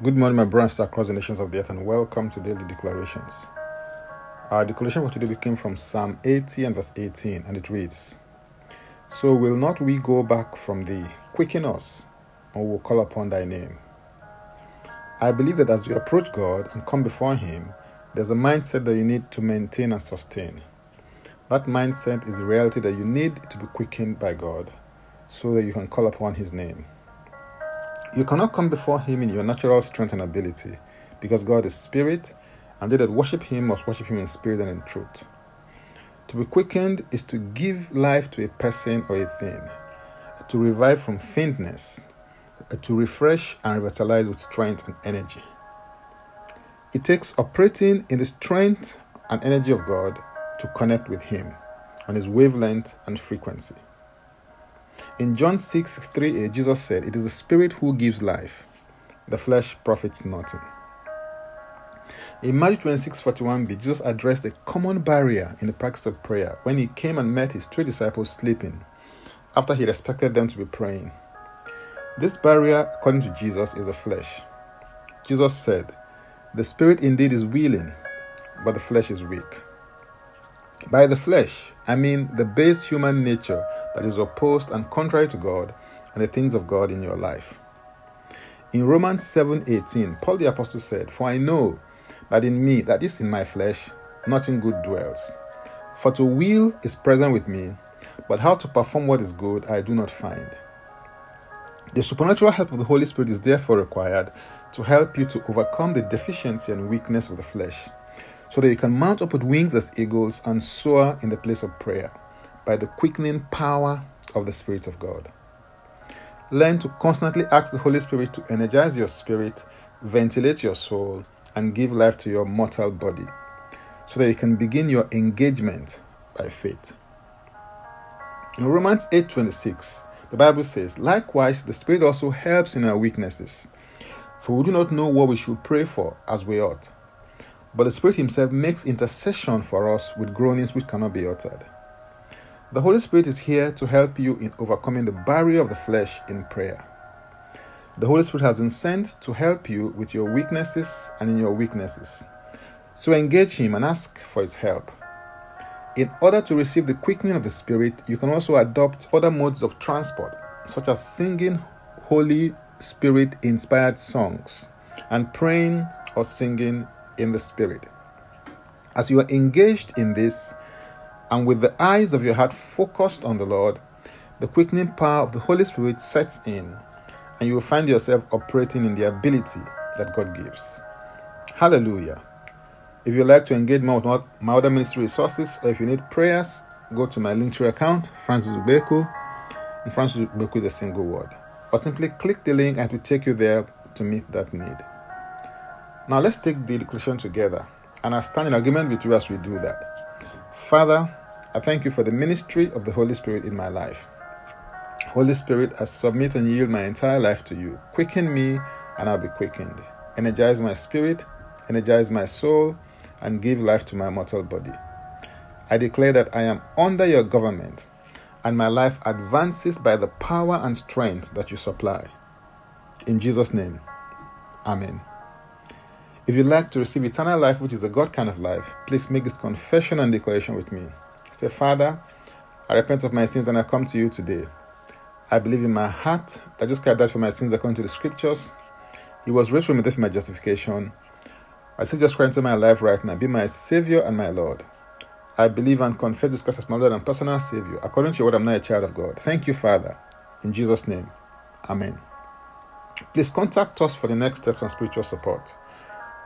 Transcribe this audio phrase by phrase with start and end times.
[0.00, 3.34] Good morning, my brothers across the nations of the earth, and welcome to Daily Declarations.
[4.48, 8.14] Our declaration for today came from Psalm 80 and verse 18, and it reads
[9.08, 12.04] So will not we go back from thee, quicken us,
[12.54, 13.76] and will call upon thy name.
[15.20, 17.74] I believe that as you approach God and come before Him,
[18.14, 20.62] there's a mindset that you need to maintain and sustain.
[21.50, 24.70] That mindset is the reality that you need to be quickened by God
[25.28, 26.84] so that you can call upon His name.
[28.16, 30.78] You cannot come before Him in your natural strength and ability,
[31.20, 32.34] because God is spirit,
[32.80, 35.24] and they that worship Him must worship Him in spirit and in truth.
[36.28, 39.60] To be quickened is to give life to a person or a thing,
[40.48, 42.00] to revive from faintness,
[42.80, 45.42] to refresh and revitalize with strength and energy.
[46.94, 48.96] It takes operating in the strength
[49.28, 50.18] and energy of God
[50.60, 51.54] to connect with Him
[52.08, 53.74] on His wavelength and frequency.
[55.18, 58.64] In John 6 3a, uh, Jesus said, It is the Spirit who gives life,
[59.28, 60.60] the flesh profits nothing.
[62.42, 66.78] In Matthew 26 41b, Jesus addressed a common barrier in the practice of prayer when
[66.78, 68.84] he came and met his three disciples sleeping
[69.56, 71.10] after he expected them to be praying.
[72.18, 74.40] This barrier, according to Jesus, is the flesh.
[75.26, 75.92] Jesus said,
[76.54, 77.92] The Spirit indeed is willing,
[78.64, 79.60] but the flesh is weak.
[80.90, 83.66] By the flesh, I mean the base human nature
[83.98, 85.74] that is opposed and contrary to God
[86.14, 87.58] and the things of God in your life.
[88.72, 91.80] In Romans 7:18, Paul the apostle said, "For I know
[92.30, 93.90] that in me, that is in my flesh,
[94.28, 95.18] nothing good dwells.
[95.96, 97.76] For to will is present with me,
[98.28, 100.46] but how to perform what is good I do not find."
[101.94, 104.30] The supernatural help of the Holy Spirit is therefore required
[104.74, 107.88] to help you to overcome the deficiency and weakness of the flesh
[108.50, 111.64] so that you can mount up with wings as eagles and soar in the place
[111.64, 112.12] of prayer
[112.68, 115.32] by the quickening power of the Spirit of God.
[116.50, 119.64] Learn to constantly ask the Holy Spirit to energize your spirit,
[120.02, 121.24] ventilate your soul,
[121.54, 123.24] and give life to your mortal body
[124.06, 126.00] so that you can begin your engagement
[126.36, 126.92] by faith.
[128.58, 133.66] In Romans 8:26, the Bible says, "Likewise, the Spirit also helps in our weaknesses,
[134.40, 136.90] for we do not know what we should pray for as we ought."
[137.74, 141.64] But the Spirit Himself makes intercession for us with groanings which cannot be uttered.
[142.70, 146.20] The Holy Spirit is here to help you in overcoming the barrier of the flesh
[146.28, 146.86] in prayer.
[147.96, 151.54] The Holy Spirit has been sent to help you with your weaknesses and in your
[151.54, 152.22] weaknesses.
[152.92, 154.90] So engage Him and ask for His help.
[155.96, 159.62] In order to receive the quickening of the Spirit, you can also adopt other modes
[159.62, 160.36] of transport,
[160.66, 161.58] such as singing
[162.02, 164.68] Holy Spirit inspired songs
[165.08, 165.86] and praying
[166.16, 166.86] or singing
[167.16, 167.88] in the Spirit.
[168.94, 170.52] As you are engaged in this,
[171.30, 173.78] and with the eyes of your heart focused on the Lord,
[174.40, 176.76] the quickening power of the Holy Spirit sets in,
[177.40, 179.60] and you will find yourself operating in the ability
[179.96, 180.80] that God gives.
[181.54, 182.22] Hallelujah.
[183.04, 186.08] If you'd like to engage more with my other ministry resources, or if you need
[186.10, 186.62] prayers,
[186.94, 189.08] go to my Linktree account, Francis Ubeku,
[189.84, 191.30] and Francis Ubeku is a single word.
[191.72, 194.76] Or simply click the link and it will take you there to meet that need.
[196.08, 197.66] Now let's take the declaration together,
[198.04, 199.87] and I stand in agreement with you as we do that.
[200.68, 201.08] Father,
[201.54, 204.06] I thank you for the ministry of the Holy Spirit in my life.
[205.06, 207.80] Holy Spirit, I submit and yield my entire life to you.
[207.94, 208.58] Quicken me,
[208.98, 209.82] and I'll be quickened.
[210.18, 211.24] Energize my spirit,
[211.70, 212.76] energize my soul,
[213.22, 214.72] and give life to my mortal body.
[215.70, 217.86] I declare that I am under your government,
[218.44, 222.04] and my life advances by the power and strength that you supply.
[223.06, 223.80] In Jesus' name,
[224.66, 225.00] Amen.
[226.28, 229.08] If you'd like to receive eternal life, which is a God kind of life, please
[229.08, 230.82] make this confession and declaration with me.
[231.32, 231.98] Say, Father,
[232.68, 234.44] I repent of my sins and I come to you today.
[235.30, 237.88] I believe in my heart that Jesus Christ died for my sins according to the
[237.88, 238.50] scriptures.
[239.24, 240.92] He was raised from death for my justification.
[241.78, 243.14] I say Jesus Christ into my life right now.
[243.14, 244.66] Be my Savior and my Lord.
[245.38, 247.78] I believe and confess this Christ as my Lord and personal Savior.
[247.82, 249.18] According to your word, I'm now a child of God.
[249.18, 249.96] Thank you, Father.
[250.44, 251.08] In Jesus' name.
[251.70, 251.98] Amen.
[253.14, 255.54] Please contact us for the next steps on spiritual support.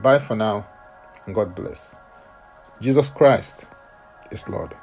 [0.00, 0.64] Bye for now,
[1.26, 1.96] and God bless.
[2.80, 3.66] Jesus Christ
[4.30, 4.76] is Lord.